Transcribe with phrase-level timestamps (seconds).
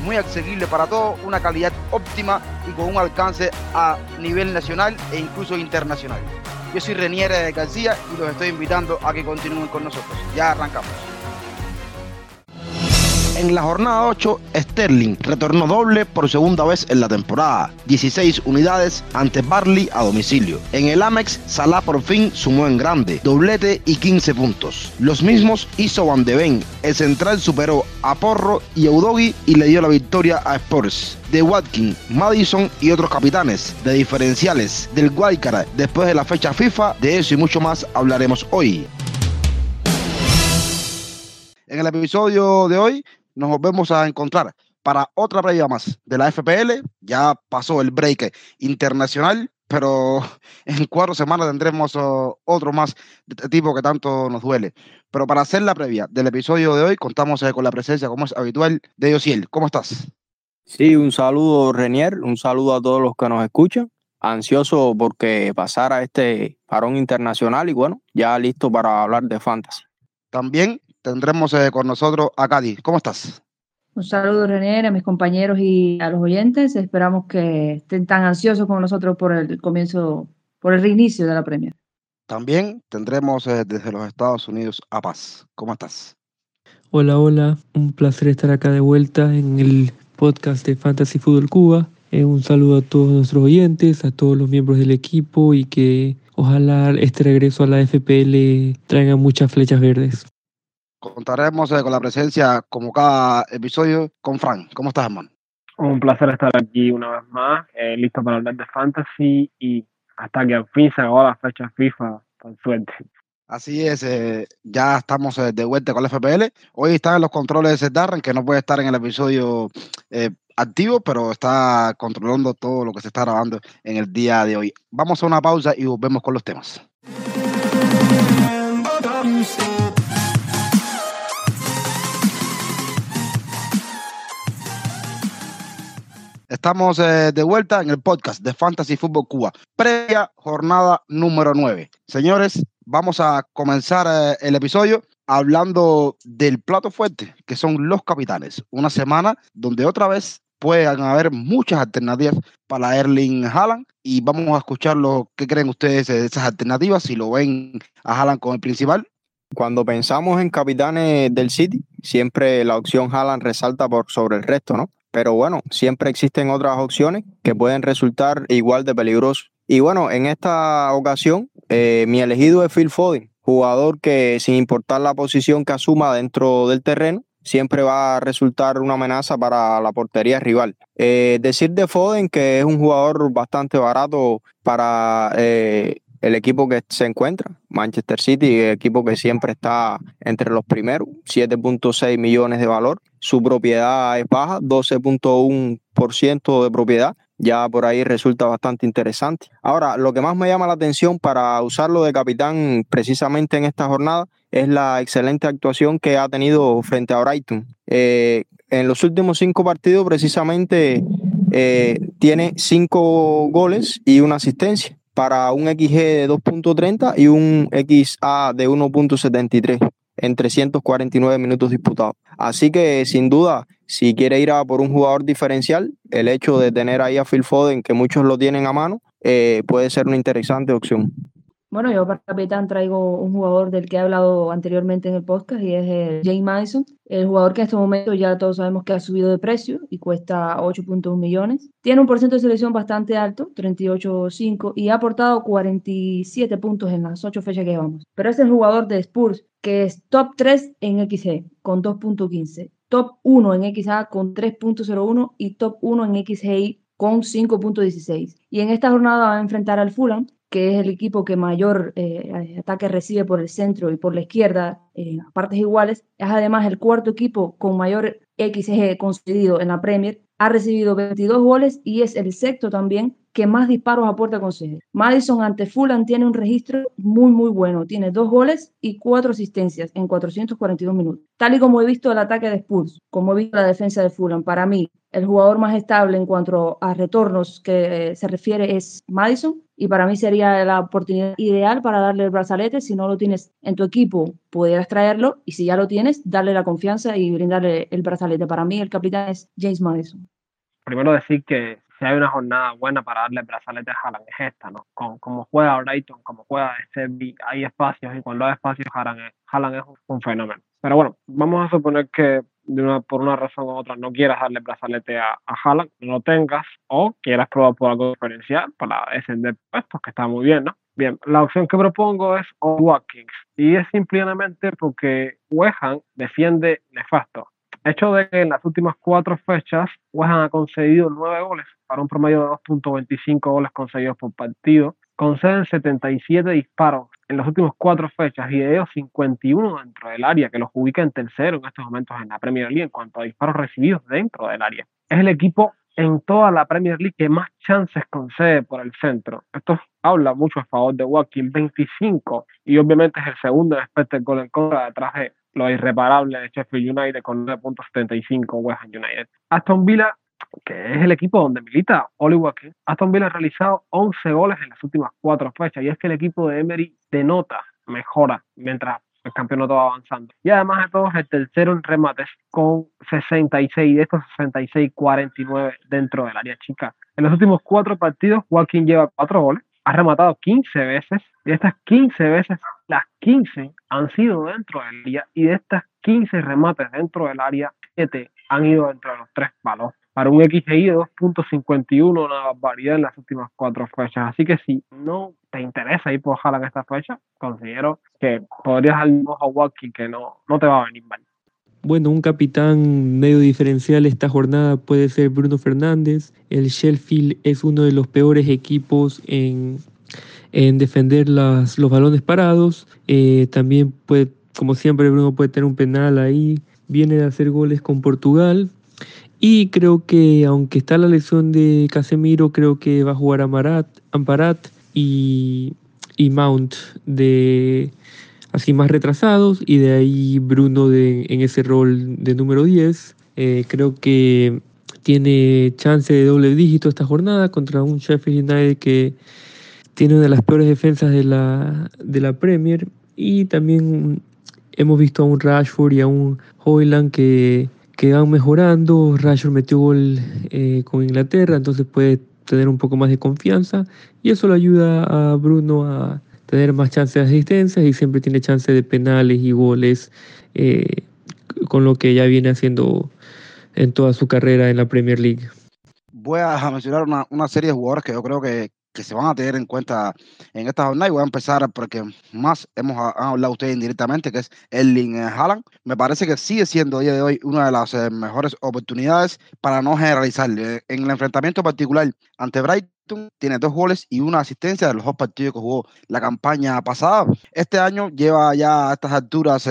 [0.00, 5.18] muy asequibles para todos, una calidad óptima y con un alcance a nivel nacional e
[5.18, 6.20] incluso internacional.
[6.74, 10.16] Yo soy Reniere de García y los estoy invitando a que continúen con nosotros.
[10.36, 11.09] Ya arrancamos.
[13.40, 19.02] En la jornada 8, Sterling retornó doble por segunda vez en la temporada, 16 unidades
[19.14, 20.60] ante Barley a domicilio.
[20.72, 24.92] En el Amex, Salah por fin sumó en grande, doblete y 15 puntos.
[24.98, 29.68] Los mismos hizo Van de Ven, el central superó a Porro y Eudogi y le
[29.68, 31.16] dio la victoria a Spurs.
[31.32, 36.94] De Watkins, Madison y otros capitanes, de diferenciales, del Wildcard después de la fecha FIFA,
[37.00, 38.86] de eso y mucho más hablaremos hoy.
[41.66, 43.04] En el episodio de hoy
[43.40, 46.86] nos volvemos a encontrar para otra previa más de la FPL.
[47.00, 50.20] Ya pasó el break internacional, pero
[50.66, 52.94] en cuatro semanas tendremos oh, otro más
[53.26, 54.74] de este tipo que tanto nos duele.
[55.10, 58.26] Pero para hacer la previa del episodio de hoy, contamos eh, con la presencia, como
[58.26, 59.48] es habitual, de Yosiel.
[59.48, 60.06] ¿Cómo estás?
[60.66, 63.90] Sí, un saludo, Renier, un saludo a todos los que nos escuchan.
[64.22, 69.82] Ansioso porque pasara este parón internacional y bueno, ya listo para hablar de fantasy.
[70.28, 72.80] También tendremos eh, con nosotros a Cádiz.
[72.82, 73.42] ¿Cómo estás?
[73.94, 76.76] Un saludo, René, a mis compañeros y a los oyentes.
[76.76, 80.28] Esperamos que estén tan ansiosos como nosotros por el comienzo,
[80.60, 81.74] por el reinicio de la Premier.
[82.26, 85.46] También tendremos eh, desde los Estados Unidos a Paz.
[85.56, 86.16] ¿Cómo estás?
[86.92, 87.58] Hola, hola.
[87.74, 91.88] Un placer estar acá de vuelta en el podcast de Fantasy Fútbol Cuba.
[92.12, 96.16] Eh, un saludo a todos nuestros oyentes, a todos los miembros del equipo y que
[96.36, 100.26] ojalá este regreso a la FPL traiga muchas flechas verdes.
[101.00, 104.72] Contaremos eh, con la presencia, como cada episodio, con Frank.
[104.74, 105.30] ¿Cómo estás, hermano?
[105.78, 109.86] Un placer estar aquí una vez más, eh, listo para hablar de fantasy y
[110.18, 112.92] hasta que al fin se acabó la fecha FIFA, con suerte.
[113.50, 116.52] Así es, eh, ya estamos de vuelta con la FPL.
[116.74, 119.68] Hoy están en los controles de Darren, que no puede estar en el episodio
[120.08, 124.56] eh, activo, pero está controlando todo lo que se está grabando en el día de
[124.56, 124.72] hoy.
[124.92, 126.86] Vamos a una pausa y volvemos con los temas.
[136.50, 141.88] Estamos eh, de vuelta en el podcast de Fantasy Fútbol Cuba, previa jornada número 9.
[142.08, 148.64] Señores, vamos a comenzar eh, el episodio hablando del plato fuerte, que son los capitanes.
[148.70, 152.34] Una semana donde otra vez puedan haber muchas alternativas
[152.66, 157.14] para Erling Haaland y vamos a escuchar lo que creen ustedes de esas alternativas, si
[157.14, 159.06] lo ven a Haaland como el principal.
[159.54, 164.76] Cuando pensamos en capitanes del City, siempre la opción Haaland resalta por sobre el resto,
[164.76, 164.90] ¿no?
[165.10, 169.50] Pero bueno, siempre existen otras opciones que pueden resultar igual de peligrosos.
[169.66, 175.00] Y bueno, en esta ocasión, eh, mi elegido es Phil Foden, jugador que sin importar
[175.00, 179.92] la posición que asuma dentro del terreno, siempre va a resultar una amenaza para la
[179.92, 180.76] portería rival.
[180.96, 186.82] Eh, decir de Foden que es un jugador bastante barato para eh, el equipo que
[186.88, 193.00] se encuentra, Manchester City, equipo que siempre está entre los primeros, 7.6 millones de valor.
[193.20, 197.16] Su propiedad es baja, 12.1% de propiedad.
[197.36, 199.46] Ya por ahí resulta bastante interesante.
[199.62, 203.86] Ahora, lo que más me llama la atención para usarlo de capitán precisamente en esta
[203.86, 207.66] jornada es la excelente actuación que ha tenido frente a Brighton.
[207.86, 211.02] Eh, en los últimos cinco partidos, precisamente,
[211.52, 218.52] eh, tiene cinco goles y una asistencia para un XG de 2.30 y un XA
[218.54, 222.14] de 1.73 en 349 minutos disputados.
[222.38, 226.70] Así que sin duda, si quiere ir a por un jugador diferencial, el hecho de
[226.72, 230.16] tener ahí a Phil Foden, que muchos lo tienen a mano, eh, puede ser una
[230.16, 231.12] interesante opción.
[231.70, 235.62] Bueno, yo para capitán traigo un jugador del que he hablado anteriormente en el podcast
[235.62, 238.92] y es el James Madison, el jugador que en este momento ya todos sabemos que
[238.92, 241.70] ha subido de precio y cuesta 8.1 millones.
[241.80, 247.24] Tiene un porcentaje de selección bastante alto, 38.5, y ha aportado 47 puntos en las
[247.24, 248.02] 8 fechas que llevamos.
[248.16, 253.18] Pero es el jugador de Spurs que es top 3 en XG con 2.15, top
[253.22, 258.36] 1 en XA con 3.01 y top 1 en XGI con 5.16.
[258.50, 261.94] Y en esta jornada va a enfrentar al Fulham, que es el equipo que mayor
[261.96, 266.04] eh, ataque recibe por el centro y por la izquierda, eh, partes iguales.
[266.18, 270.20] Es además el cuarto equipo con mayor XG concedido en la Premier.
[270.36, 274.80] Ha recibido 22 goles y es el sexto también que más disparos a puerta concede.
[274.92, 277.86] Madison ante Fulham tiene un registro muy, muy bueno.
[277.86, 281.24] Tiene dos goles y cuatro asistencias en 442 minutos.
[281.38, 284.10] Tal y como he visto el ataque de Spurs, como he visto la defensa de
[284.10, 289.02] Fulham, para mí el jugador más estable en cuanto a retornos que se refiere es
[289.08, 292.80] Madison y para mí sería la oportunidad ideal para darle el brazalete.
[292.80, 296.54] Si no lo tienes en tu equipo, pudieras traerlo y si ya lo tienes, darle
[296.54, 298.46] la confianza y brindarle el brazalete.
[298.46, 300.28] Para mí el capitán es James Madison.
[300.84, 304.52] Primero decir que si hay una jornada buena para darle el brazalete a Haaland es
[304.52, 304.86] esta, ¿no?
[304.94, 310.20] Como juega Brighton, como juega Sebi, hay espacios y cuando hay espacios Haaland es, un,
[310.22, 310.62] fenómeno.
[310.80, 314.40] Pero bueno, vamos a suponer que de una, por una razón u otra no quieras
[314.40, 319.06] darle brazalete a, a Haaland, no lo tengas, o quieras probar por algo diferencial para
[319.12, 320.76] descender puestos, que está muy bien, ¿no?
[320.96, 327.48] Bien, la opción que propongo es Watkins, y es simplemente porque Wehan defiende nefasto
[327.84, 332.08] hecho de que en las últimas cuatro fechas West ha concedido nueve goles para un
[332.08, 334.96] promedio de 2.25 goles concedidos por partido.
[335.20, 340.48] Conceden 77 disparos en las últimas cuatro fechas y de ellos 51 dentro del área,
[340.48, 343.24] que los ubica en tercero en estos momentos en la Premier League en cuanto a
[343.24, 344.86] disparos recibidos dentro del área.
[345.10, 349.44] Es el equipo en toda la Premier League que más chances concede por el centro.
[349.52, 354.22] Esto habla mucho a favor de Watkins, 25, y obviamente es el segundo después del
[354.22, 354.50] gol en
[354.86, 359.28] detrás de lo irreparable de Sheffield United con 9.75 West Ham United.
[359.50, 360.16] Aston Villa,
[360.64, 364.70] que es el equipo donde milita Oli Watkins, Aston Villa ha realizado 11 goles en
[364.70, 369.32] las últimas cuatro fechas y es que el equipo de Emery denota, mejora mientras el
[369.32, 370.32] campeonato va avanzando.
[370.42, 375.76] Y además de todo, es el tercero en remates con 66, de estos 66, 49
[375.88, 376.94] dentro del área chica.
[377.16, 381.54] En los últimos cuatro partidos, Joaquín lleva cuatro goles, ha rematado 15 veces y de
[381.54, 386.90] estas 15 veces, las 15 han sido dentro del área y de estas 15 remates
[386.92, 389.94] dentro del área, 7 han ido dentro de los tres palos.
[390.12, 394.30] Para un XGI de 2.51, una variedad en las últimas cuatro fechas.
[394.30, 399.08] Así que si no te interesa ir por en esta fecha, considero que podrías dar
[399.08, 401.20] un a Walking que no, no te va a venir mal.
[401.82, 406.32] Bueno, un capitán medio diferencial esta jornada puede ser Bruno Fernández.
[406.50, 409.78] El Sheffield es uno de los peores equipos en,
[410.52, 412.86] defender las, los balones parados.
[413.08, 414.28] Eh, también puede,
[414.58, 416.58] como siempre, Bruno puede tener un penal ahí.
[416.88, 418.68] Viene de hacer goles con Portugal.
[419.40, 423.86] Y creo que, aunque está la lesión de Casemiro, creo que va a jugar Amarat,
[424.12, 425.72] Amparat y,
[426.16, 426.74] y Mount
[427.06, 427.90] de
[428.52, 433.16] así más retrasados y de ahí Bruno de, en ese rol de número 10.
[433.36, 434.60] Eh, creo que
[435.02, 439.14] tiene chance de doble dígito esta jornada contra un Sheffield United que
[439.94, 442.86] tiene una de las peores defensas de la, de la Premier
[443.16, 444.20] y también
[444.72, 447.68] hemos visto a un Rashford y a un Hoyland que,
[448.00, 449.14] que van mejorando.
[449.18, 450.18] Rashford metió gol
[450.48, 453.84] eh, con Inglaterra, entonces puede tener un poco más de confianza
[454.22, 458.40] y eso le ayuda a Bruno a tener más chances de asistencia y siempre tiene
[458.40, 460.10] chance de penales y goles,
[460.54, 461.02] eh,
[461.68, 463.10] con lo que ya viene haciendo
[463.74, 465.50] en toda su carrera en la Premier League.
[466.10, 469.26] Voy a mencionar una, una serie de jugadores que yo creo que que se van
[469.26, 470.14] a tener en cuenta
[470.52, 472.02] en esta jornada y voy a empezar porque
[472.32, 475.62] más hemos hablado ustedes indirectamente, que es Erling eh, Haaland.
[475.84, 479.82] Me parece que sigue siendo día de hoy una de las eh, mejores oportunidades para
[479.82, 480.50] no generalizar.
[480.58, 485.04] Eh, en el enfrentamiento particular ante Brighton, tiene dos goles y una asistencia de los
[485.04, 487.26] dos partidos que jugó la campaña pasada.
[487.52, 489.68] Este año lleva ya a estas alturas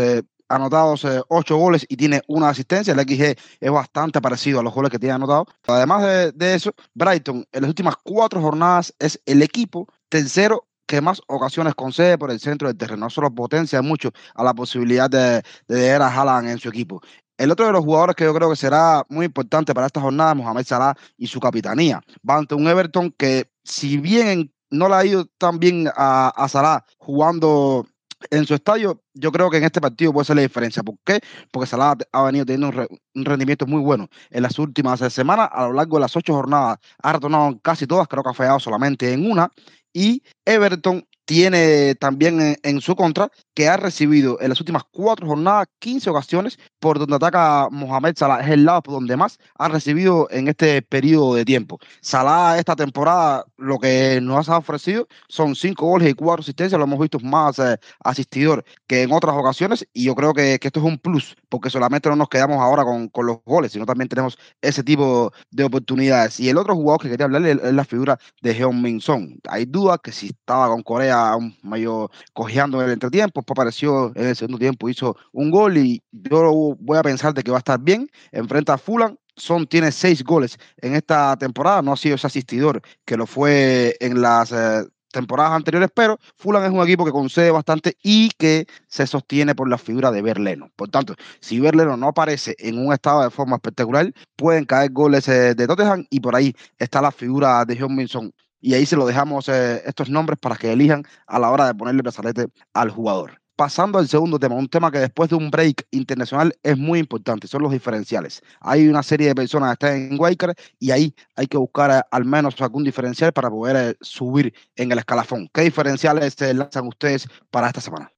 [0.49, 2.93] anotados eh, ocho goles y tiene una asistencia.
[2.93, 5.45] El XG es bastante parecido a los goles que tiene anotado.
[5.67, 6.03] Además
[6.33, 11.75] de, eso, Brighton en las últimas cuatro jornadas es el equipo tercero que más ocasiones
[11.75, 13.05] concede por el centro del terreno.
[13.05, 16.99] No solo potencia mucho a la posibilidad de, de ver a Haaland en su equipo.
[17.37, 20.31] El otro de los jugadores que yo creo que será muy importante para esta jornada
[20.31, 22.01] es Mohamed Salah y su capitanía.
[22.27, 26.49] Va ante un Everton que, si bien no le ha ido tan bien a, a
[26.49, 27.87] Salah jugando
[28.31, 30.83] en su estadio, yo creo que en este partido puede ser la diferencia.
[30.83, 31.19] ¿Por qué?
[31.51, 35.49] Porque Salah ha venido teniendo un, rendimiento muy bueno en las últimas semanas.
[35.51, 38.59] A lo largo de las ocho jornadas ha retornado casi todas, creo que ha fallado
[38.59, 39.51] solamente en una.
[39.93, 45.67] Y Everton tiene también en, su contra que ha recibido en las últimas cuatro jornadas
[45.77, 48.39] 15 ocasiones por donde ataca Mohamed Salah.
[48.39, 51.77] Es el lado por donde más ha recibido en este periodo de tiempo.
[52.01, 56.79] Salah esta temporada lo que nos ha ofrecido son cinco goles y cuatro asistencias.
[56.79, 60.79] Lo hemos visto más eh, asistidor que en otras ocasiones y yo creo que, esto
[60.79, 64.09] es un plus porque solamente no nos quedamos ahora con, con los goles, sino también
[64.09, 66.39] tenemos ese tipo de oportunidades.
[66.39, 69.39] Y el otro jugador que quería hablarle es la figura de Heung Min Son.
[69.47, 74.11] Hay dudas que si estaba con Corea un medio cojeando en el entretiempo, después apareció
[74.15, 77.57] en el segundo tiempo, hizo un gol y yo voy a pensar de que va
[77.57, 78.09] a estar bien.
[78.31, 82.81] Enfrenta a Fulham, son tiene seis goles en esta temporada, no ha sido ese asistidor
[83.05, 87.51] que lo fue en las eh, temporadas anteriores, pero Fulham es un equipo que concede
[87.51, 90.71] bastante y que se sostiene por la figura de Berleno.
[90.75, 95.27] Por tanto, si Berleno no aparece en un estado de forma espectacular, pueden caer goles
[95.27, 98.31] eh, de Tottenham y por ahí está la figura de John Minson.
[98.61, 101.75] Y ahí se lo dejamos eh, estos nombres para que elijan a la hora de
[101.75, 105.85] ponerle brazalete al jugador pasando al segundo tema, un tema que después de un break
[105.91, 108.41] internacional es muy importante, son los diferenciales.
[108.61, 112.01] Hay una serie de personas que están en Waker y ahí hay que buscar eh,
[112.09, 115.49] al menos algún diferencial para poder eh, subir en el escalafón.
[115.53, 118.09] ¿Qué diferenciales se lanzan ustedes para esta semana?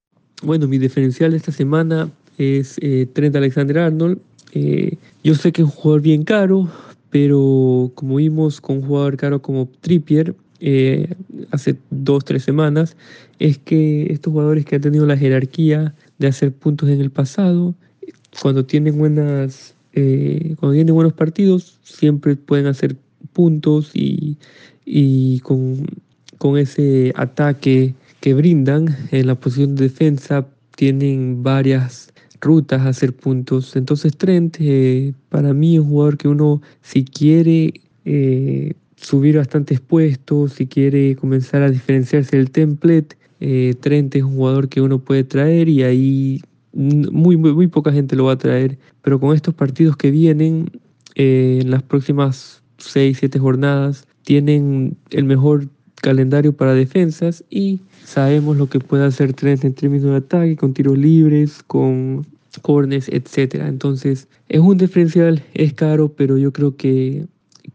[0.43, 4.19] Bueno, mi diferencial esta semana es eh, Trent Alexander Arnold.
[5.23, 6.69] yo sé que es un jugador bien caro,
[7.11, 11.13] pero como vimos con un jugador caro como Trippier, eh,
[11.51, 12.95] hace dos, tres semanas,
[13.39, 17.75] es que estos jugadores que han tenido la jerarquía de hacer puntos en el pasado,
[18.41, 22.95] cuando tienen buenas, eh, cuando tienen buenos partidos, siempre pueden hacer
[23.33, 24.37] puntos y,
[24.85, 25.85] y con,
[26.37, 32.10] con, ese ataque que brindan en la posición de defensa tienen varias
[32.41, 33.75] rutas hacer puntos.
[33.75, 37.73] Entonces Trent eh, para mí es un jugador que uno si quiere
[39.01, 44.69] subir bastantes puestos, si quiere comenzar a diferenciarse del template, eh, Trent es un jugador
[44.69, 46.41] que uno puede traer y ahí
[46.73, 50.69] muy, muy, poca gente lo va a traer, pero con estos partidos que vienen
[51.15, 55.67] eh, en las próximas 6, 7 jornadas, tienen el mejor
[56.01, 60.73] calendario para defensas y sabemos lo que puede hacer Trent en términos de ataque, con
[60.73, 62.25] tiros libres, con
[62.61, 63.55] corners, etc.
[63.67, 67.25] Entonces es un diferencial, es caro, pero yo creo que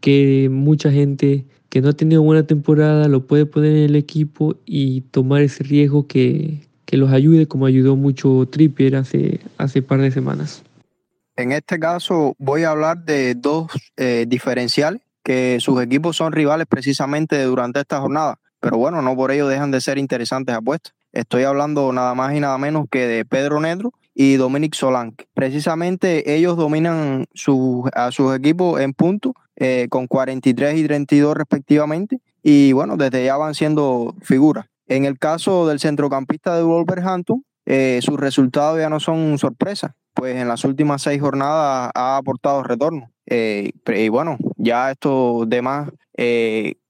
[0.01, 4.55] que mucha gente que no ha tenido buena temporada lo puede poner en el equipo
[4.65, 10.09] y tomar ese riesgo que, los ayude, como ayudó mucho Trippier hace, hace par de
[10.09, 10.63] semanas.
[11.35, 16.67] En este caso voy a hablar de dos eh, diferenciales que sus equipos son rivales
[16.69, 20.93] precisamente durante esta jornada, pero bueno, no por ello dejan de ser interesantes apuestas.
[21.11, 25.27] Estoy hablando nada más y nada menos que de Pedro Nedro y Dominic Solanke.
[25.33, 27.25] Precisamente ellos dominan
[27.93, 32.21] a sus equipos en punto eh, con 43 y 32 respectivamente.
[32.41, 34.67] Y bueno, desde ya van siendo figuras.
[34.87, 40.37] En el caso del centrocampista de Wolverhampton, eh, sus resultados ya no son sorpresa, pues
[40.37, 43.11] en las últimas seis jornadas ha aportado retorno.
[43.29, 44.37] Eh, y bueno,
[44.67, 45.89] ya estos demás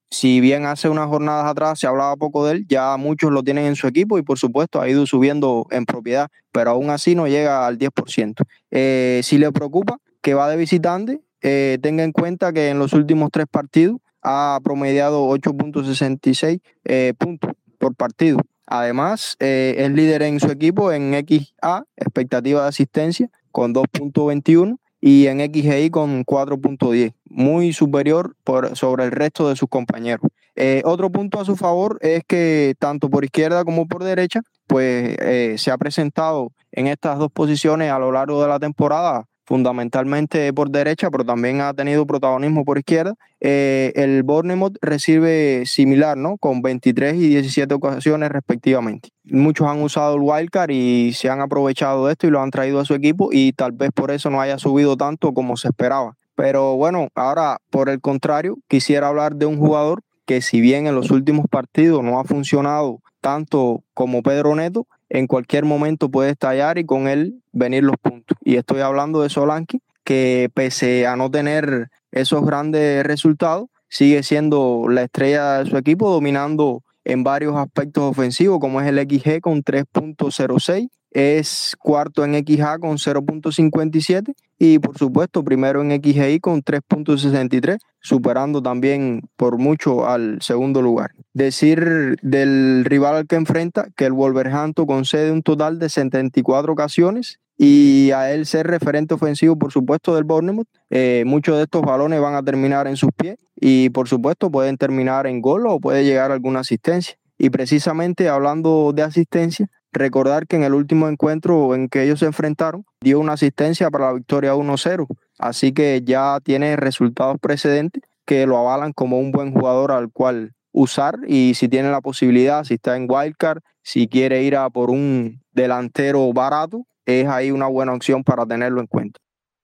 [0.09, 3.65] si bien hace unas jornadas atrás se hablaba poco de él, ya muchos lo tienen
[3.65, 7.27] en su equipo y por supuesto ha ido subiendo en propiedad, pero aún así no
[7.27, 8.43] llega al 10%.
[8.71, 12.93] Eh, si le preocupa que va de visitante, eh, tenga en cuenta que en los
[12.93, 18.39] últimos tres partidos ha promediado 8.66 eh, puntos por partido.
[18.65, 25.39] Además, es líder en su equipo en XA, expectativa de asistencia, con 2.21 y en
[25.39, 30.27] XGI con 4.10, muy superior por, sobre el resto de sus compañeros.
[30.57, 35.15] Eh, otro punto a su favor es que tanto por izquierda como por derecha, pues
[35.21, 40.51] eh, se ha presentado en estas dos posiciones a lo largo de la temporada fundamentalmente
[40.51, 43.15] por derecha, pero también ha tenido protagonismo por izquierda.
[43.39, 46.37] Eh, el Bournemouth recibe similar, ¿no?
[46.37, 49.09] Con 23 y 17 ocasiones respectivamente.
[49.23, 52.81] Muchos han usado el wildcard y se han aprovechado de esto y lo han traído
[52.81, 56.17] a su equipo y tal vez por eso no haya subido tanto como se esperaba.
[56.35, 60.95] Pero bueno, ahora por el contrario, quisiera hablar de un jugador que si bien en
[60.95, 66.77] los últimos partidos no ha funcionado tanto como Pedro Neto, en cualquier momento puede estallar
[66.77, 68.37] y con él venir los puntos.
[68.43, 74.85] Y estoy hablando de Solanke, que pese a no tener esos grandes resultados, sigue siendo
[74.89, 79.63] la estrella de su equipo, dominando en varios aspectos ofensivos, como es el XG con
[79.63, 87.77] 3.06, es cuarto en XA con 0.57 y por supuesto primero en XGI con 3.63,
[87.99, 91.11] superando también por mucho al segundo lugar.
[91.33, 97.39] Decir del rival al que enfrenta que el Wolverhampton concede un total de 74 ocasiones
[97.57, 100.67] y a él ser referente ofensivo, por supuesto, del Bournemouth.
[100.89, 104.77] Eh, muchos de estos balones van a terminar en sus pies y, por supuesto, pueden
[104.77, 107.17] terminar en gol o puede llegar alguna asistencia.
[107.39, 112.25] Y precisamente hablando de asistencia, recordar que en el último encuentro en que ellos se
[112.25, 115.07] enfrentaron, dio una asistencia para la victoria 1-0.
[115.39, 120.53] Así que ya tiene resultados precedentes que lo avalan como un buen jugador al cual
[120.71, 124.89] usar y si tiene la posibilidad, si está en wildcard, si quiere ir a por
[124.89, 129.19] un delantero barato, es ahí una buena opción para tenerlo en cuenta.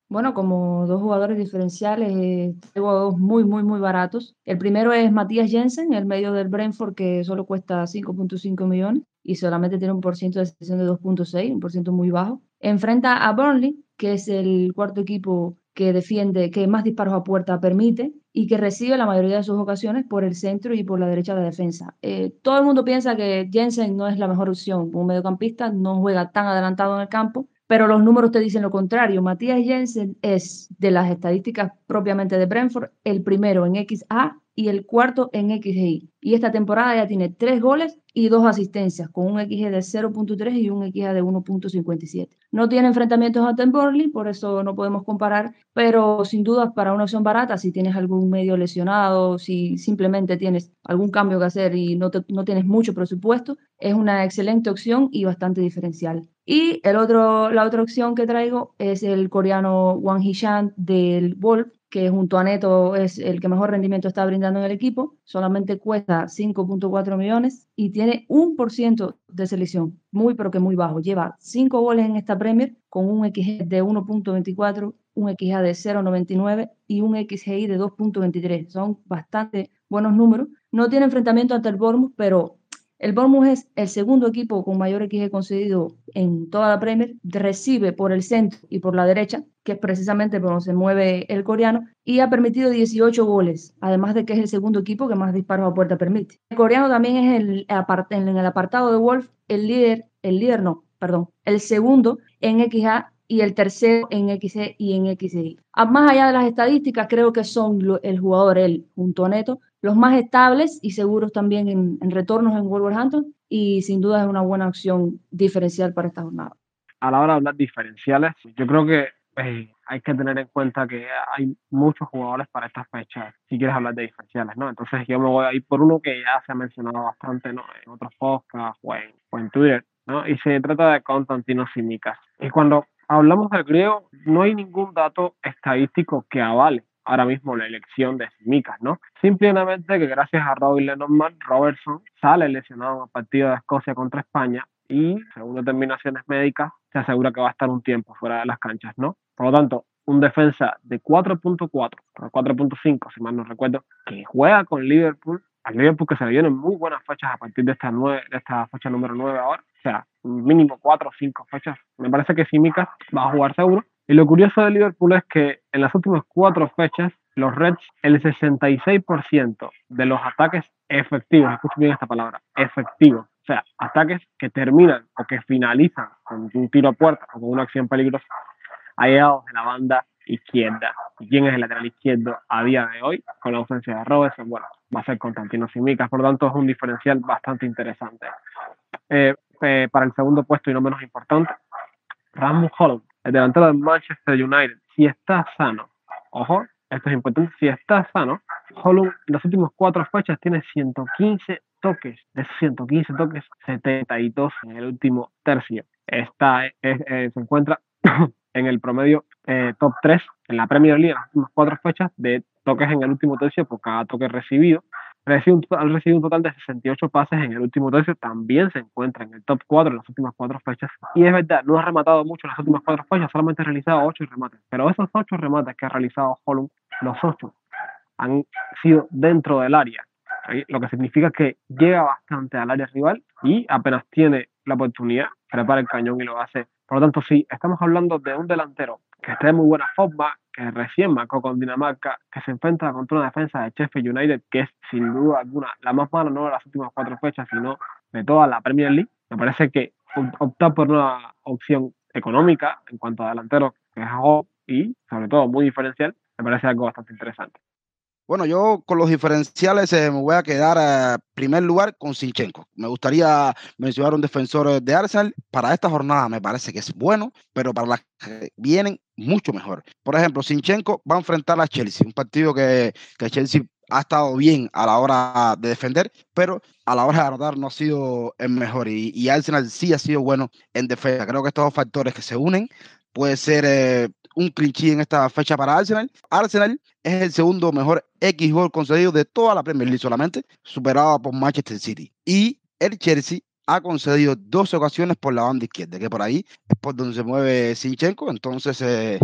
[0.10, 4.36] Bueno, como dos jugadores diferenciales, tengo dos muy, muy, muy baratos.
[4.46, 9.36] El primero es Matías Jensen, el medio del Brentford, que solo cuesta 5.5 millones y
[9.36, 12.42] solamente tiene un por ciento de sesión de 2.6, un por ciento muy bajo.
[12.60, 17.60] Enfrenta a Burnley, que es el cuarto equipo que defiende, que más disparos a puerta
[17.60, 21.08] permite y que recibe la mayoría de sus ocasiones por el centro y por la
[21.08, 21.96] derecha de la defensa.
[22.02, 24.92] Eh, todo el mundo piensa que Jensen no es la mejor opción.
[24.94, 28.72] Un mediocampista no juega tan adelantado en el campo, pero los números te dicen lo
[28.72, 29.22] contrario.
[29.22, 34.86] Matías Jensen es, de las estadísticas propiamente de Brentford, el primero en XA y el
[34.86, 36.10] cuarto en XGI.
[36.22, 40.54] Y esta temporada ya tiene tres goles y dos asistencias, con un XG de 0.3
[40.56, 42.30] y un XG de 1.57.
[42.52, 47.04] No tiene enfrentamientos ante Burnley, por eso no podemos comparar, pero sin duda para una
[47.04, 51.96] opción barata, si tienes algún medio lesionado, si simplemente tienes algún cambio que hacer y
[51.96, 56.30] no, no tienes mucho presupuesto, es una excelente opción y bastante diferencial.
[56.46, 61.68] Y el otro, la otra opción que traigo es el coreano Wang Hee-chan del Wolf,
[61.94, 65.78] que junto a Neto es el que mejor rendimiento está brindando en el equipo, solamente
[65.78, 71.02] cuesta 5.4 millones y tiene un por ciento de selección, muy pero que muy bajo.
[71.02, 76.72] Lleva 5 goles en esta Premier con un XG de 1.24, un XG de 0.99
[76.88, 78.70] y un XGI de 2.23.
[78.70, 80.48] Son bastante buenos números.
[80.72, 82.58] No tiene enfrentamiento ante el Bournemouth, pero
[83.04, 87.92] el Bournemouth es el segundo equipo con mayor XG concedido en toda la Premier, recibe
[87.92, 91.44] por el centro y por la derecha, que es precisamente por donde se mueve el
[91.44, 95.34] coreano, y ha permitido 18 goles, además de que es el segundo equipo que más
[95.34, 96.40] disparos a puerta permite.
[96.50, 97.68] El coreano también es el,
[98.10, 103.12] en el apartado de Wolf el líder, el líder no, perdón, el segundo en XA
[103.28, 105.58] y el tercero en XC y en XI.
[105.90, 110.16] Más allá de las estadísticas, creo que son el jugador, él, junto Neto, los más
[110.16, 115.20] estables y seguros también en, retornos en Wolverhampton y sin duda es una buena opción
[115.30, 116.54] diferencial para esta jornada.
[117.02, 120.88] A la hora de hablar diferenciales, yo creo que eh, hay que tener en cuenta
[120.88, 124.70] que hay muchos jugadores para estas fechas, si quieres hablar de diferenciales, ¿no?
[124.70, 127.64] Entonces yo me voy a ir por uno que ya se ha mencionado bastante, ¿no?
[127.84, 130.26] En otros podcasts o en, o en Twitter, ¿no?
[130.26, 132.18] Y se trata de Constantino Simicas.
[132.40, 137.66] Y cuando hablamos del griego, no hay ningún dato estadístico que avale ahora mismo la
[137.66, 139.00] elección de Simicas, ¿no?
[139.22, 144.22] Simplemente que gracias a Robin Lenormand, Robertson sale lesionado en el partido de Escocia contra
[144.22, 148.46] España y, según determinaciones médicas, se asegura que va a estar un tiempo fuera de
[148.46, 149.18] las canchas, ¿no?
[149.36, 151.70] Por lo tanto, un defensa de 4.4,
[152.16, 156.56] 4.5, si mal no recuerdo, que juega con Liverpool, al Liverpool que se le vienen
[156.56, 160.06] muy buenas fechas a partir de esta, nueve, de fecha número 9 ahora, o sea,
[160.24, 161.78] mínimo 4 o 5 fechas.
[161.98, 163.86] Me parece que Simicas va a jugar seguro.
[164.08, 168.22] Y lo curioso de Liverpool es que en las últimas 4 fechas, los Reds, el
[168.22, 175.06] 66% de los ataques efectivos, escuchen bien esta palabra, efectivos, o sea, ataques que terminan
[175.18, 178.26] o que finalizan con un tiro a puerta o con una acción peligrosa,
[178.98, 180.94] ha llegado de la banda izquierda.
[181.20, 183.24] ¿Y quién es el lateral izquierdo a día de hoy?
[183.42, 186.54] Con la ausencia de Robertson, bueno, va a ser Constantino Simicas, por lo tanto es
[186.54, 188.28] un diferencial bastante interesante.
[189.10, 191.54] Eh, eh, para el segundo puesto y no menos importante,
[192.34, 195.90] Rasmus Holland, el delantero del Manchester United, si está sano,
[196.32, 198.42] ojo, esto es importante, si está sano,
[198.76, 204.78] Holland en las últimas cuatro fechas tiene 115 toques, de esos 115 toques, 72 en
[204.78, 205.84] el último tercio.
[206.06, 207.80] Está, eh, se encuentra
[208.54, 212.12] en el promedio eh, top 3 en la Premier League en las últimas cuatro fechas
[212.18, 214.84] de toques en el último tercio por cada toque recibido.
[215.26, 218.80] Recibe un, han recibido un total de 68 pases en el último tercio, también se
[218.80, 220.92] encuentra en el top 4 en las últimas cuatro fechas.
[221.16, 224.04] Y es verdad, no ha rematado mucho en las últimas cuatro fechas, solamente ha realizado
[224.06, 224.60] 8 remates.
[224.70, 226.70] Pero esos 8 remates que ha realizado Holland,
[227.02, 227.54] los 8
[228.18, 228.44] han
[228.82, 230.06] sido dentro del área,
[230.68, 235.82] lo que significa que llega bastante al área rival y apenas tiene la oportunidad, prepara
[235.82, 236.68] el cañón y lo hace.
[236.86, 240.38] Por lo tanto, sí, estamos hablando de un delantero que esté en muy buena forma,
[240.54, 244.62] que recién marcó con Dinamarca, que se enfrenta contra una defensa de Sheffield United, que
[244.62, 247.78] es sin duda alguna la más mala no de las últimas cuatro fechas, sino
[248.12, 249.10] de toda la Premier League.
[249.30, 249.94] Me parece que
[250.40, 254.10] optar por una opción económica en cuanto a delantero, que es
[254.68, 257.60] y sobre todo muy diferencial, me parece algo bastante interesante.
[258.26, 262.68] Bueno, yo con los diferenciales eh, me voy a quedar en primer lugar con Sinchenko.
[262.74, 265.36] Me gustaría mencionar un defensor de Arsenal.
[265.52, 269.84] Para esta jornada me parece que es bueno, pero para las que vienen mucho mejor.
[270.04, 274.36] Por ejemplo, Sinchenko va a enfrentar a Chelsea, un partido que, que Chelsea ha estado
[274.38, 278.36] bien a la hora de defender, pero a la hora de anotar no ha sido
[278.38, 278.88] el mejor.
[278.88, 281.28] Y, y Arsenal sí ha sido bueno en defensa.
[281.28, 282.70] Creo que estos dos factores que se unen
[283.12, 286.12] puede ser eh, un cliché en esta fecha para Arsenal.
[286.30, 291.22] Arsenal es el segundo mejor X gol concedido de toda la Premier League solamente, superado
[291.22, 292.12] por Manchester City.
[292.26, 296.78] Y el Chelsea ha concedido dos ocasiones por la banda izquierda, que por ahí es
[296.80, 298.30] por donde se mueve Sinchenko.
[298.30, 299.20] Entonces, eh,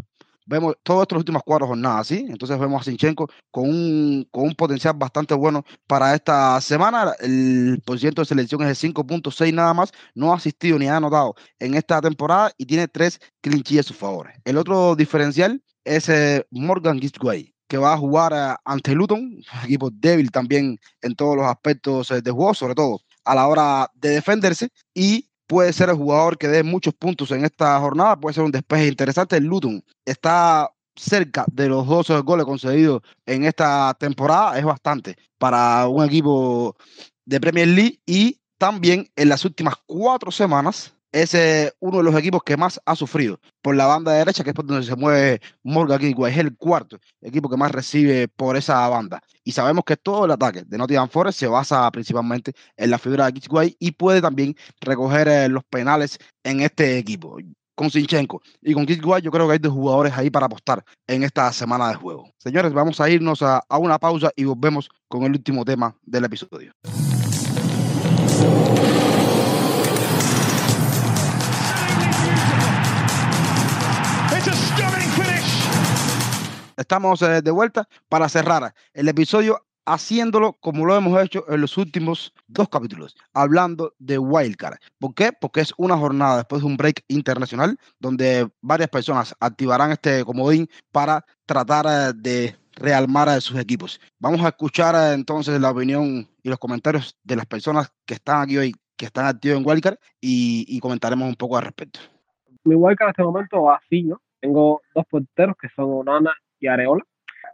[0.50, 2.26] vemos todas estas últimas cuatro jornadas, ¿sí?
[2.28, 7.14] Entonces vemos a Sinchenko con un, con un potencial bastante bueno para esta semana.
[7.20, 9.92] El porcentaje de selección es de 5.6 nada más.
[10.16, 13.94] No ha asistido ni ha anotado en esta temporada y tiene tres clinchillas a su
[13.94, 14.32] favor.
[14.44, 19.92] El otro diferencial es eh, Morgan Gisway que va a jugar eh, ante Luton, equipo
[19.92, 24.10] débil también en todos los aspectos eh, de juego, sobre todo a la hora de
[24.10, 28.44] defenderse y puede ser el jugador que dé muchos puntos en esta jornada, puede ser
[28.44, 29.36] un despeje interesante.
[29.36, 35.88] El Luton está cerca de los 12 goles concedidos en esta temporada, es bastante para
[35.88, 36.78] un equipo
[37.26, 42.44] de Premier League y también en las últimas cuatro semanas es uno de los equipos
[42.44, 46.00] que más ha sufrido por la banda derecha, que es por donde se mueve Morgan
[46.00, 46.34] Kingway.
[46.34, 49.22] Es el cuarto equipo que más recibe por esa banda.
[49.44, 53.26] Y sabemos que todo el ataque de Nottingham Forest se basa principalmente en la figura
[53.26, 57.38] de Kingway y puede también recoger eh, los penales en este equipo.
[57.76, 61.24] Con Sinchenko y con Kingway yo creo que hay dos jugadores ahí para apostar en
[61.24, 62.30] esta semana de juego.
[62.38, 66.74] Señores, vamos a irnos a una pausa y volvemos con el último tema del episodio.
[76.90, 81.78] Estamos eh, de vuelta para cerrar el episodio haciéndolo como lo hemos hecho en los
[81.78, 84.80] últimos dos capítulos, hablando de Wildcard.
[84.98, 85.32] ¿Por qué?
[85.32, 90.68] Porque es una jornada después de un break internacional donde varias personas activarán este comodín
[90.92, 94.02] para tratar eh, de realmar a sus equipos.
[94.18, 98.42] Vamos a escuchar eh, entonces la opinión y los comentarios de las personas que están
[98.42, 102.00] aquí hoy, que están activos en Wildcard y, y comentaremos un poco al respecto.
[102.64, 104.20] Mi Wildcard en este momento va así, ¿no?
[104.40, 107.04] Tengo dos porteros que son Onana y Areola.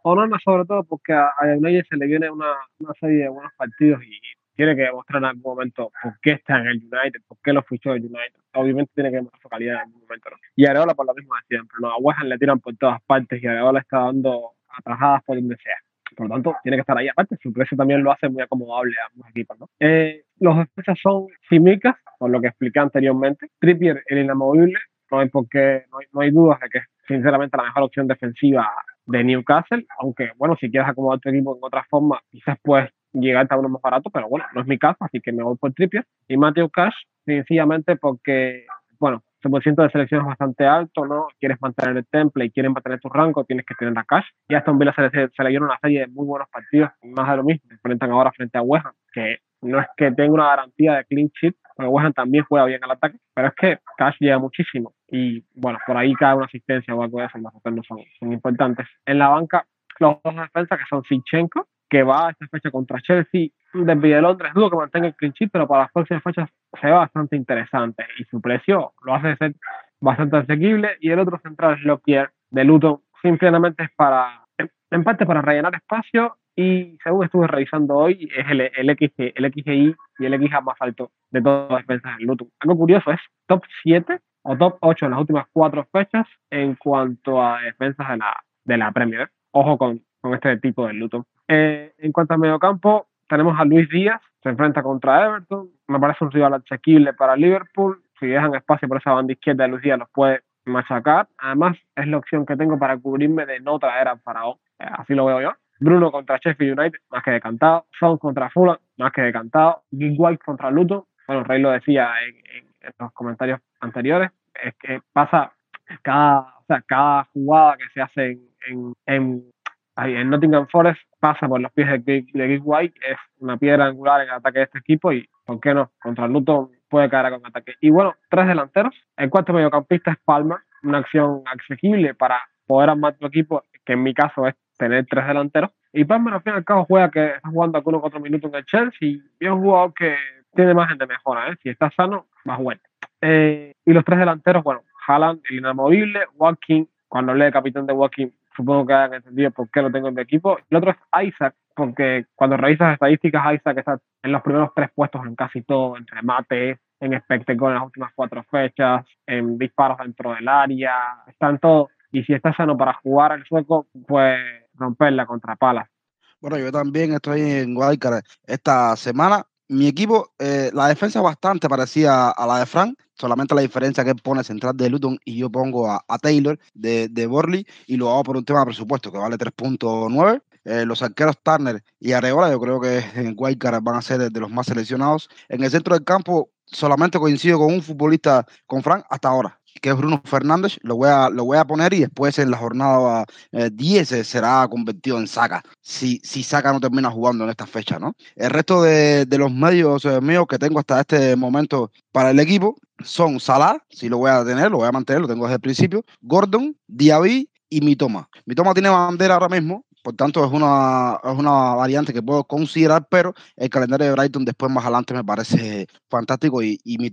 [0.03, 1.57] Onana sobre todo porque a, a
[1.89, 4.19] se le viene una, una, serie de buenos partidos y
[4.55, 7.63] tiene que demostrar en algún momento por qué está en el United, por qué lo
[7.63, 8.39] fichó el United.
[8.53, 10.29] Obviamente tiene que demostrar su calidad en algún momento.
[10.29, 10.37] ¿no?
[10.55, 11.77] Y Areola por lo mismo de siempre.
[11.81, 11.89] ¿no?
[11.89, 15.75] A West le tiran por todas partes y Areola está dando atajadas por donde sea.
[16.15, 17.07] Por lo tanto, tiene que estar ahí.
[17.07, 19.59] Aparte, su precio también lo hace muy acomodable a ambos equipos.
[19.59, 19.69] ¿no?
[19.79, 23.47] Eh, los defensas son Simicas, por lo que expliqué anteriormente.
[23.59, 24.77] Trippier, el inamovible.
[25.11, 27.83] No hay, por qué, no hay, no hay dudas de que es sinceramente la mejor
[27.83, 28.71] opción defensiva
[29.05, 33.47] de Newcastle, aunque bueno, si quieres acomodar tu equipo en otra forma, quizás puedes llegar
[33.49, 35.73] a uno más barato, pero bueno, no es mi caso, así que me voy por
[35.73, 36.05] Trippier.
[36.27, 38.65] Y Matthew Cash, sencillamente porque,
[38.99, 41.27] bueno, su porcentaje de selección es bastante alto, ¿no?
[41.39, 44.25] Quieres mantener el temple y quieres mantener tu rango, tienes que tener a Cash.
[44.49, 46.89] Y hasta un Villa se le, se le dieron una serie de muy buenos partidos,
[47.03, 50.47] más de lo mismo, enfrentan ahora frente a West que no es que tenga una
[50.47, 54.15] garantía de clean sheet, porque West también juega bien al ataque, pero es que Cash
[54.19, 57.83] llega muchísimo y bueno, por ahí cae una asistencia o algo de eso, más no
[57.83, 58.85] son, son importantes.
[59.05, 59.65] En la banca,
[59.99, 64.21] los dos defensas que son Sinchenko, que va a esta fecha contra Chelsea, desde de
[64.21, 66.49] Londres, dudo que mantenga el clean sheet, pero para las próximas fechas
[66.81, 69.55] se ve bastante interesante y su precio lo hace ser
[70.01, 74.45] bastante asequible y el otro central Lockyer de Luton, simplemente es para,
[74.91, 79.51] en parte para rellenar espacio y según estuve revisando hoy, es el, el, XG, el
[79.53, 82.49] XGI y el XA más alto de todas las defensas del Luton.
[82.59, 87.43] Algo curioso es top 7 o top 8 en las últimas cuatro fechas en cuanto
[87.43, 89.29] a defensas de la, de la Premier.
[89.51, 91.25] Ojo con, con este tipo de Luton.
[91.47, 95.69] Eh, en cuanto al mediocampo, tenemos a Luis Díaz, se enfrenta contra Everton.
[95.87, 98.01] Me parece un rival asequible para Liverpool.
[98.19, 101.27] Si dejan espacio por esa banda izquierda de Luis Díaz, los puede machacar.
[101.39, 104.57] Además, es la opción que tengo para cubrirme de no traer a Faraón.
[104.79, 105.51] Eh, así lo veo yo.
[105.79, 107.85] Bruno contra Sheffield United, más que decantado.
[107.99, 109.83] Son contra Fulham, más que decantado.
[109.91, 111.03] Gig contra Luton.
[111.27, 114.31] Bueno, Rey lo decía en, en, los comentarios anteriores.
[114.63, 115.53] Es que pasa
[116.01, 119.43] cada, o sea, cada jugada que se hace en, en,
[119.97, 122.99] en, Nottingham Forest pasa por los pies de Gig, de White.
[123.07, 125.91] Es una piedra angular en el ataque de este equipo y, ¿por qué no?
[126.01, 127.73] Contra Luton puede caer con ataque.
[127.81, 128.95] Y bueno, tres delanteros.
[129.17, 134.03] El cuarto mediocampista es Palmer, una acción accesible para poder armar tu equipo, que en
[134.03, 135.71] mi caso es tener tres delanteros.
[135.93, 138.57] Y Palmer al fin y al cabo juega que está jugando algunos cuatro minutos en
[138.57, 140.15] el Chelsea y es un jugador que
[140.55, 141.49] tiene margen de mejora.
[141.49, 141.55] ¿eh?
[141.61, 142.81] Si está sano, más bueno.
[143.21, 147.93] Eh, y los tres delanteros, bueno, Haaland, el inamovible, Walking, cuando hablé de capitán de
[147.93, 150.57] Walking, supongo que hayan entendido por qué lo tengo en mi equipo.
[150.69, 155.25] El otro es Isaac, porque cuando revisas estadísticas, Isaac está en los primeros tres puestos
[155.25, 160.33] en casi todo, entre mate, en espectáculo en las últimas cuatro fechas, en disparos dentro
[160.33, 160.93] del área,
[161.27, 161.89] está en todo.
[162.11, 164.39] Y si está sano para jugar al sueco, pues
[164.73, 165.89] romperla contra Palas.
[166.39, 169.43] Bueno, yo también estoy en Wildcard esta semana.
[169.67, 174.11] Mi equipo, eh, la defensa bastante parecía a la de Frank, solamente la diferencia que
[174.11, 178.23] él pone central de Luton y yo pongo a, Taylor de, Borley y lo hago
[178.23, 180.43] por un tema de presupuesto que vale 3.9.
[180.65, 184.39] Eh, los arqueros Turner y Areola, yo creo que en Wildcard van a ser de
[184.39, 185.29] los más seleccionados.
[185.49, 189.89] En el centro del campo, solamente coincido con un futbolista, con Frank, hasta ahora que
[189.89, 193.25] es Bruno Fernández, lo voy a, lo voy a poner y después en la jornada
[193.51, 197.99] 10 eh, será convertido en Saca, si, si Saca no termina jugando en esta fecha,
[197.99, 198.15] ¿no?
[198.35, 202.77] El resto de, los medios eh, míos que tengo hasta este momento para el equipo
[203.03, 205.61] son Salah, si lo voy a tener, lo voy a mantener, lo tengo desde el
[205.61, 208.29] principio, Gordon, Diaby y Mitoma.
[208.45, 213.07] Mitoma tiene bandera ahora mismo, por tanto, es una, es una variante que puedo considerar,
[213.09, 217.09] pero el calendario de Brighton después más adelante me parece fantástico y, y mi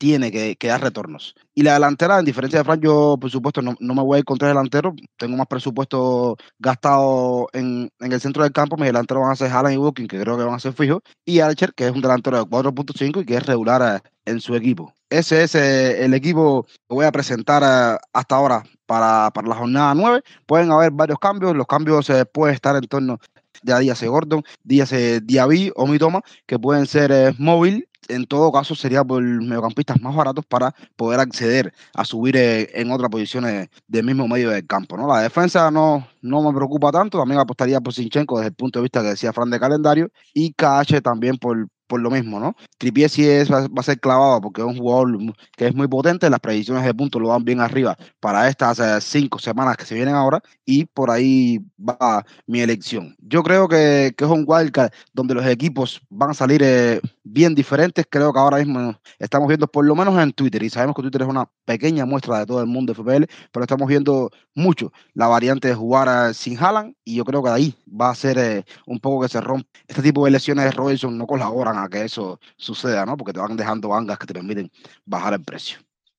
[0.00, 1.34] tiene que, dar retornos.
[1.54, 4.24] Y la delantera, en diferencia de Frank, yo por supuesto no, me voy a ir
[4.24, 9.32] contra el delantero, tengo más presupuesto gastado en, el centro del campo, mis delanteros van
[9.32, 11.86] a ser Haaland y Booking, que creo que van a ser fijos, y Archer, que
[11.86, 14.94] es un delantero de 4.5 y que es regular eh, en su equipo.
[15.10, 19.94] Ese es eh, el equipo que voy a presentar eh, hasta ahora para, la jornada
[19.94, 20.22] 9.
[20.46, 23.18] Pueden haber varios cambios, los cambios se pueden estar en torno
[23.62, 29.04] de Díaz Gordon, Díaz Diaby o Mitoma, que pueden ser móvil en todo caso sería
[29.04, 34.28] por mediocampistas más baratos para poder acceder a subir eh, en otras posiciones del mismo
[34.28, 34.96] medio del campo.
[34.96, 35.06] ¿no?
[35.06, 38.84] La defensa no, no me preocupa tanto, también apostaría por Sinchenko desde el punto de
[38.84, 42.54] vista que decía Fran de calendario y KH también por, por lo mismo, ¿no?
[42.78, 46.30] Trippier sí es, va, a ser clavado porque es un jugador que es muy potente,
[46.30, 49.96] las predicciones de puntos lo dan bien arriba para estas eh, cinco semanas que se
[49.96, 53.16] vienen ahora y por ahí va mi elección.
[53.18, 57.56] Yo creo que, que es un wildcard donde los equipos van a salir eh, bien
[57.56, 61.02] diferentes, creo que ahora mismo estamos viendo por lo menos en Twitter y sabemos que
[61.02, 64.92] Twitter es una pequeña muestra de todo el mundo de FPL, pero estamos viendo mucho
[65.14, 68.14] la variante de jugar eh, sin Haaland y yo creo que de ahí va a
[68.14, 69.68] ser un poco que se rompe.
[69.88, 73.16] Este tipo de lesiones de Robinson no colaboran que eso suceda, ¿no?
[73.16, 74.70] Porque te van dejando bangas que te permiten
[75.04, 75.78] bajar el precio.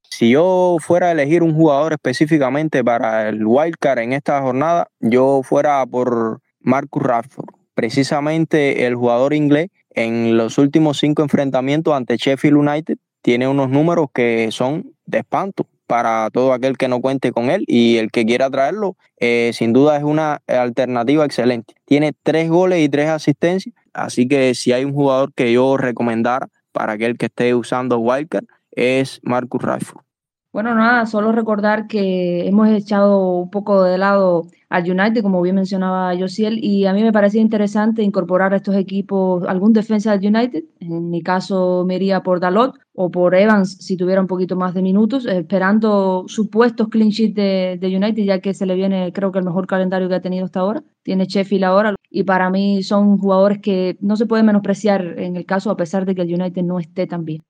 [0.09, 5.41] Si yo fuera a elegir un jugador específicamente para el wildcard en esta jornada, yo
[5.43, 12.57] fuera por Marcus Rashford, precisamente el jugador inglés en los últimos cinco enfrentamientos ante Sheffield
[12.57, 17.49] United tiene unos números que son de espanto para todo aquel que no cuente con
[17.49, 21.73] él y el que quiera traerlo, eh, sin duda es una alternativa excelente.
[21.83, 26.47] Tiene tres goles y tres asistencias, así que si hay un jugador que yo recomendara
[26.71, 30.05] para aquel que esté usando Wildcard es Marcus Rashford.
[30.53, 35.55] Bueno, nada, solo recordar que hemos echado un poco de lado al United, como bien
[35.55, 40.35] mencionaba Josiel, y a mí me parecía interesante incorporar a estos equipos algún defensa del
[40.35, 40.65] United.
[40.81, 44.73] En mi caso me iría por Dalot o por Evans si tuviera un poquito más
[44.73, 49.39] de minutos, esperando supuestos clean sheet de, United, ya que se le viene creo que
[49.39, 50.83] el mejor calendario que ha tenido hasta ahora.
[51.01, 55.45] Tiene Sheffield ahora y para mí son jugadores que no se pueden menospreciar en el
[55.45, 57.41] caso a pesar de que el United no esté tan bien.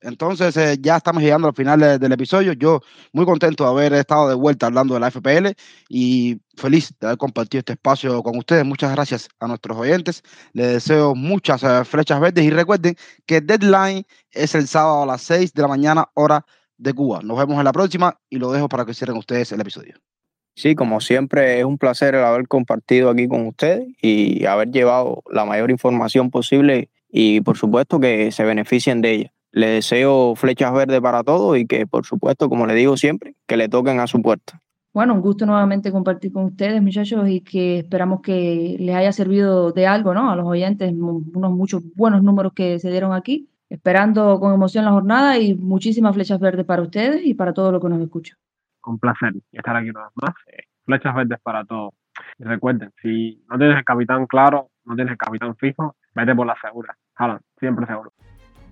[0.00, 2.52] Entonces eh, ya estamos llegando al final del episodio.
[2.52, 2.80] Yo
[3.12, 5.48] muy contento de haber estado de vuelta hablando de la FPL
[5.88, 8.64] y feliz de haber compartido este espacio con ustedes.
[8.64, 10.22] Muchas gracias a nuestros oyentes.
[10.52, 15.22] Les deseo muchas eh, flechas verdes y recuerden que deadline es el sábado a las
[15.22, 16.44] 6 de la mañana hora
[16.76, 17.20] de Cuba.
[17.22, 19.96] Nos vemos en la próxima y lo dejo para que cierren ustedes el episodio.
[20.54, 25.22] Sí, como siempre es un placer el haber compartido aquí con ustedes y haber llevado
[25.30, 29.32] la mayor información posible y por supuesto que se beneficien de ella.
[29.58, 33.56] Le deseo flechas verdes para todos y que, por supuesto, como le digo siempre, que
[33.56, 34.60] le toquen a su puerta.
[34.94, 39.72] Bueno, un gusto nuevamente compartir con ustedes, muchachos, y que esperamos que les haya servido
[39.72, 40.30] de algo, ¿no?
[40.30, 43.48] A los oyentes, unos muchos buenos números que se dieron aquí.
[43.68, 47.80] Esperando con emoción la jornada y muchísimas flechas verdes para ustedes y para todo lo
[47.80, 48.36] que nos escucha.
[48.86, 50.36] Un placer estar aquí una vez más.
[50.52, 51.94] Eh, flechas verdes para todos.
[52.38, 56.46] Y recuerden, si no tienes el capitán claro, no tienes el capitán fijo, vete por
[56.46, 56.96] la segura.
[57.16, 58.12] Jalan, siempre seguro.